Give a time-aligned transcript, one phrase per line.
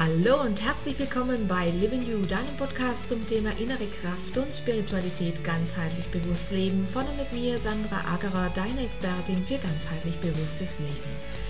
[0.00, 5.44] Hallo und herzlich willkommen bei Living You, deinem Podcast zum Thema innere Kraft und Spiritualität
[5.44, 6.88] ganzheitlich bewusst leben.
[6.90, 11.49] Von und mit mir, Sandra Agerer, deine Expertin für ganzheitlich bewusstes Leben.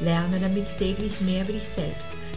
[0.00, 2.08] Lerne damit täglich mehr über dich selbst.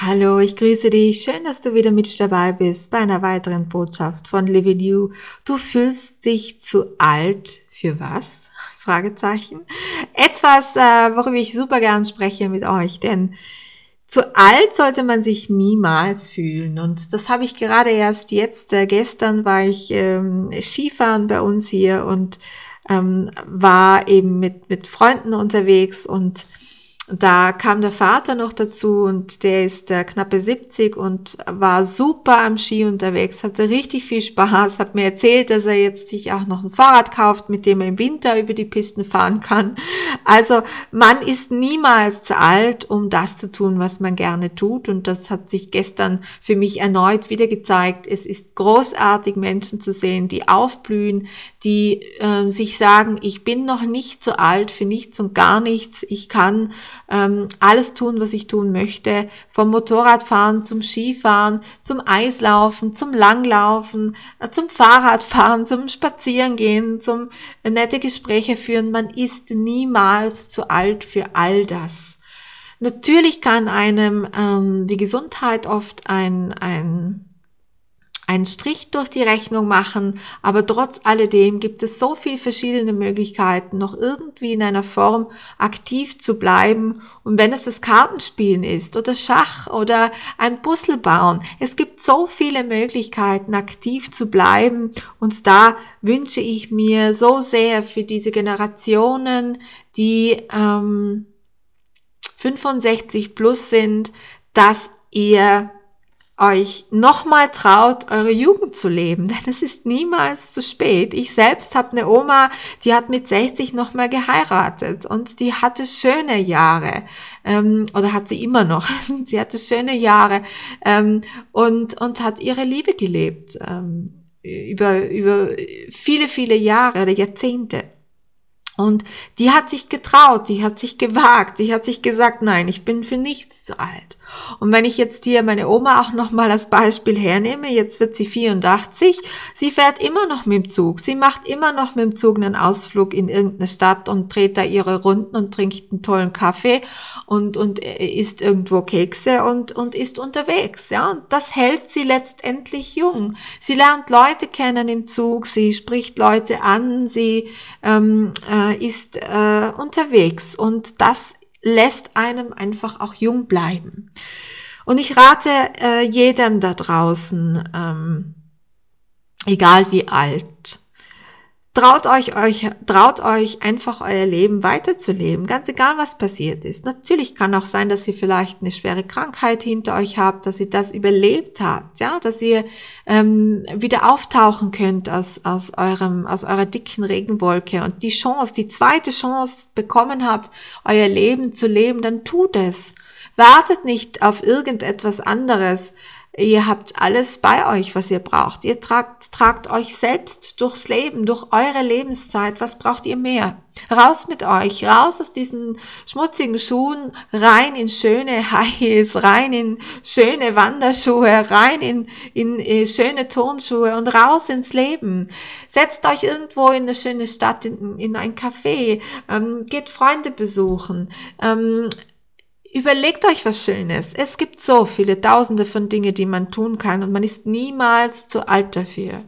[0.00, 1.22] Hallo, ich grüße dich.
[1.22, 5.10] Schön, dass du wieder mit dabei bist bei einer weiteren Botschaft von Living You.
[5.44, 8.48] Du fühlst dich zu alt für was?
[8.78, 9.62] Fragezeichen.
[10.14, 13.34] Etwas, äh, worüber ich super gern spreche mit euch, denn
[14.06, 16.78] zu alt sollte man sich niemals fühlen.
[16.78, 21.66] Und das habe ich gerade erst jetzt, äh, gestern war ich ähm, Skifahren bei uns
[21.66, 22.38] hier und
[22.88, 26.46] ähm, war eben mit, mit Freunden unterwegs und
[27.10, 32.44] da kam der Vater noch dazu und der ist äh, knappe 70 und war super
[32.44, 36.46] am Ski unterwegs, hatte richtig viel Spaß, hat mir erzählt, dass er jetzt sich auch
[36.46, 39.76] noch ein Fahrrad kauft, mit dem er im Winter über die Pisten fahren kann.
[40.24, 45.06] Also man ist niemals zu alt, um das zu tun, was man gerne tut und
[45.06, 48.06] das hat sich gestern für mich erneut wieder gezeigt.
[48.06, 51.28] Es ist großartig, Menschen zu sehen, die aufblühen,
[51.64, 56.04] die äh, sich sagen, ich bin noch nicht zu alt für nichts und gar nichts,
[56.08, 56.72] ich kann
[57.10, 59.28] ähm, alles tun, was ich tun möchte.
[59.50, 67.30] Vom Motorradfahren zum Skifahren, zum Eislaufen, zum Langlaufen, äh, zum Fahrradfahren, zum Spazierengehen, zum
[67.62, 68.90] äh, nette Gespräche führen.
[68.90, 72.18] Man ist niemals zu alt für all das.
[72.80, 77.27] Natürlich kann einem ähm, die Gesundheit oft ein, ein
[78.28, 83.78] einen Strich durch die Rechnung machen, aber trotz alledem gibt es so viele verschiedene Möglichkeiten,
[83.78, 87.00] noch irgendwie in einer Form aktiv zu bleiben.
[87.24, 92.26] Und wenn es das Kartenspielen ist oder Schach oder ein Puzzle bauen, es gibt so
[92.26, 94.92] viele Möglichkeiten, aktiv zu bleiben.
[95.18, 99.62] Und da wünsche ich mir so sehr für diese Generationen,
[99.96, 101.24] die ähm,
[102.36, 104.12] 65 plus sind,
[104.52, 105.70] dass ihr
[106.38, 111.14] euch nochmal traut, eure Jugend zu leben, denn es ist niemals zu spät.
[111.14, 112.50] Ich selbst habe eine Oma,
[112.84, 117.02] die hat mit 60 nochmal geheiratet und die hatte schöne Jahre
[117.44, 118.88] ähm, oder hat sie immer noch.
[119.26, 120.44] sie hatte schöne Jahre
[120.84, 121.22] ähm,
[121.52, 125.50] und und hat ihre Liebe gelebt ähm, über über
[125.90, 127.97] viele viele Jahre oder Jahrzehnte.
[128.78, 129.02] Und
[129.40, 133.02] die hat sich getraut, die hat sich gewagt, die hat sich gesagt, nein, ich bin
[133.02, 134.16] für nichts zu alt.
[134.60, 138.26] Und wenn ich jetzt hier meine Oma auch nochmal als Beispiel hernehme, jetzt wird sie
[138.26, 139.18] 84,
[139.54, 142.54] sie fährt immer noch mit dem Zug, sie macht immer noch mit dem Zug einen
[142.54, 146.82] Ausflug in irgendeine Stadt und dreht da ihre Runden und trinkt einen tollen Kaffee
[147.26, 151.10] und, und isst irgendwo Kekse und, und ist unterwegs, ja.
[151.10, 153.34] Und das hält sie letztendlich jung.
[153.60, 157.48] Sie lernt Leute kennen im Zug, sie spricht Leute an, sie
[157.82, 161.18] ähm, äh, ist äh, unterwegs und das
[161.62, 164.10] lässt einem einfach auch jung bleiben.
[164.84, 165.50] Und ich rate
[165.80, 168.34] äh, jedem da draußen, ähm,
[169.44, 170.80] egal wie alt,
[171.74, 176.84] Traut euch, euch, traut euch einfach euer Leben weiterzuleben, ganz egal was passiert ist.
[176.84, 180.68] Natürlich kann auch sein, dass ihr vielleicht eine schwere Krankheit hinter euch habt, dass ihr
[180.68, 182.64] das überlebt habt, ja, dass ihr
[183.06, 188.66] ähm, wieder auftauchen könnt aus, aus eurem, aus eurer dicken Regenwolke und die Chance, die
[188.66, 190.50] zweite Chance bekommen habt,
[190.84, 192.92] euer Leben zu leben, dann tut es.
[193.36, 195.92] Wartet nicht auf irgendetwas anderes.
[196.38, 198.64] Ihr habt alles bei euch, was ihr braucht.
[198.64, 202.60] Ihr tragt, tragt euch selbst durchs Leben, durch eure Lebenszeit.
[202.60, 203.58] Was braucht ihr mehr?
[203.90, 209.78] Raus mit euch, raus aus diesen schmutzigen Schuhen, rein in schöne High Heels, rein in
[210.02, 215.28] schöne Wanderschuhe, rein in, in, in schöne Turnschuhe und raus ins Leben.
[215.68, 221.10] Setzt euch irgendwo in eine schöne Stadt, in, in ein Café, ähm, geht Freunde besuchen,
[221.40, 221.88] ähm,
[222.72, 224.14] überlegt euch was Schönes.
[224.14, 228.28] Es gibt so viele Tausende von Dingen, die man tun kann und man ist niemals
[228.28, 229.24] zu alt dafür.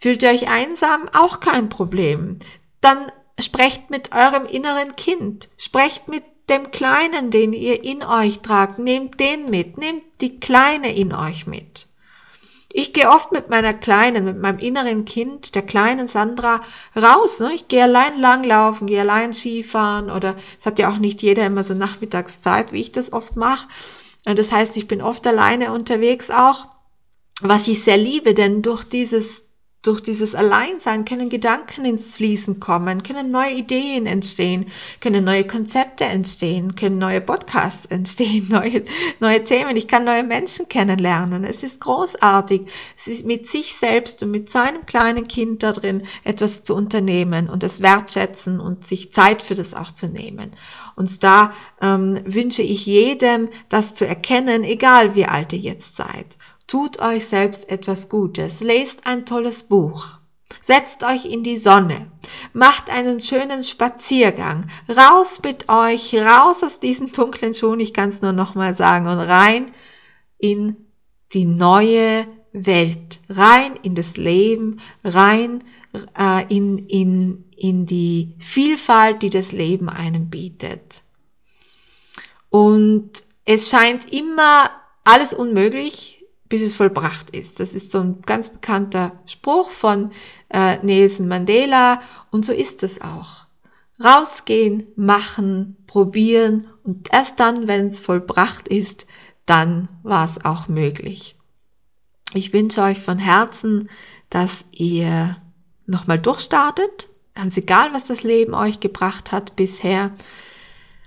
[0.00, 1.08] Fühlt ihr euch einsam?
[1.12, 2.38] Auch kein Problem.
[2.80, 5.48] Dann sprecht mit eurem inneren Kind.
[5.58, 8.78] Sprecht mit dem Kleinen, den ihr in euch tragt.
[8.78, 9.76] Nehmt den mit.
[9.76, 11.86] Nehmt die Kleine in euch mit.
[12.72, 16.62] Ich gehe oft mit meiner Kleinen, mit meinem inneren Kind, der kleinen Sandra,
[16.94, 17.40] raus.
[17.40, 17.52] Ne?
[17.54, 21.64] Ich gehe allein langlaufen, gehe allein Skifahren oder es hat ja auch nicht jeder immer
[21.64, 23.66] so Nachmittagszeit, wie ich das oft mache.
[24.24, 26.66] Das heißt, ich bin oft alleine unterwegs auch,
[27.40, 29.42] was ich sehr liebe, denn durch dieses
[29.82, 34.66] durch dieses Alleinsein können Gedanken ins Fließen kommen, können neue Ideen entstehen,
[35.00, 38.84] können neue Konzepte entstehen, können neue Podcasts entstehen, neue,
[39.20, 39.76] neue Themen.
[39.76, 41.44] Ich kann neue Menschen kennenlernen.
[41.44, 46.06] Es ist großartig, es ist mit sich selbst und mit seinem kleinen Kind da drin
[46.24, 50.52] etwas zu unternehmen und es wertschätzen und sich Zeit für das auch zu nehmen.
[50.94, 56.26] Und da ähm, wünsche ich jedem, das zu erkennen, egal wie alt ihr jetzt seid.
[56.70, 60.18] Tut euch selbst etwas Gutes, lest ein tolles Buch,
[60.62, 62.12] setzt euch in die Sonne,
[62.52, 68.22] macht einen schönen Spaziergang, raus mit euch, raus aus diesen dunklen Schuhen, ich kann es
[68.22, 69.74] nur nochmal sagen, und rein
[70.38, 70.76] in
[71.32, 75.64] die neue Welt, rein in das Leben, rein
[76.16, 81.02] äh, in, in, in die Vielfalt, die das Leben einem bietet.
[82.48, 83.10] Und
[83.44, 84.70] es scheint immer
[85.02, 86.19] alles unmöglich,
[86.50, 87.60] bis es vollbracht ist.
[87.60, 90.10] Das ist so ein ganz bekannter Spruch von
[90.50, 93.46] äh, Nelson Mandela und so ist es auch.
[94.02, 99.06] Rausgehen, machen, probieren und erst dann, wenn es vollbracht ist,
[99.46, 101.36] dann war es auch möglich.
[102.34, 103.88] Ich wünsche euch von Herzen,
[104.28, 105.36] dass ihr
[105.86, 110.12] nochmal durchstartet, ganz egal, was das Leben euch gebracht hat bisher,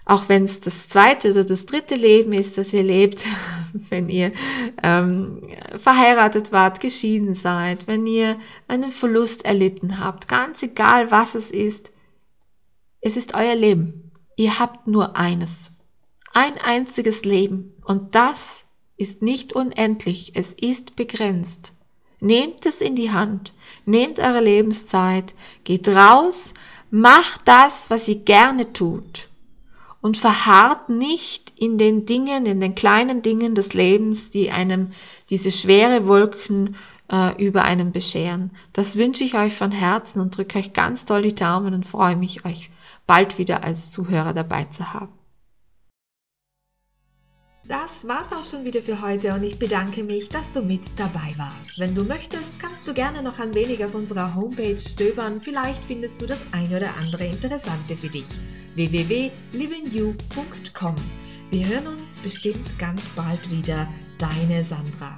[0.05, 3.25] auch wenn es das zweite oder das dritte Leben ist, das ihr lebt,
[3.89, 4.33] wenn ihr
[4.81, 5.41] ähm,
[5.77, 11.91] verheiratet wart, geschieden seid, wenn ihr einen Verlust erlitten habt, ganz egal was es ist,
[12.99, 14.11] es ist euer Leben.
[14.35, 15.71] Ihr habt nur eines.
[16.33, 17.73] Ein einziges Leben.
[17.83, 18.63] Und das
[18.97, 20.31] ist nicht unendlich.
[20.35, 21.73] Es ist begrenzt.
[22.21, 23.53] Nehmt es in die Hand.
[23.85, 25.35] Nehmt eure Lebenszeit.
[25.65, 26.53] Geht raus.
[26.89, 29.27] Macht das, was ihr gerne tut
[30.03, 34.91] und verharrt nicht in den Dingen, in den kleinen Dingen des Lebens, die einem
[35.29, 36.75] diese schwere Wolken
[37.09, 38.51] äh, über einem bescheren.
[38.73, 42.17] Das wünsche ich euch von Herzen und drücke euch ganz toll die Daumen und freue
[42.17, 42.69] mich, euch
[43.07, 45.13] bald wieder als Zuhörer dabei zu haben.
[47.65, 51.33] Das war's auch schon wieder für heute und ich bedanke mich, dass du mit dabei
[51.37, 51.79] warst.
[51.79, 55.39] Wenn du möchtest, kannst du gerne noch ein wenig auf unserer Homepage stöbern.
[55.39, 58.25] Vielleicht findest du das ein oder andere Interessante für dich
[58.75, 60.95] www.livingyou.com.
[61.51, 63.87] Wir hören uns bestimmt ganz bald wieder.
[64.17, 65.17] Deine Sandra.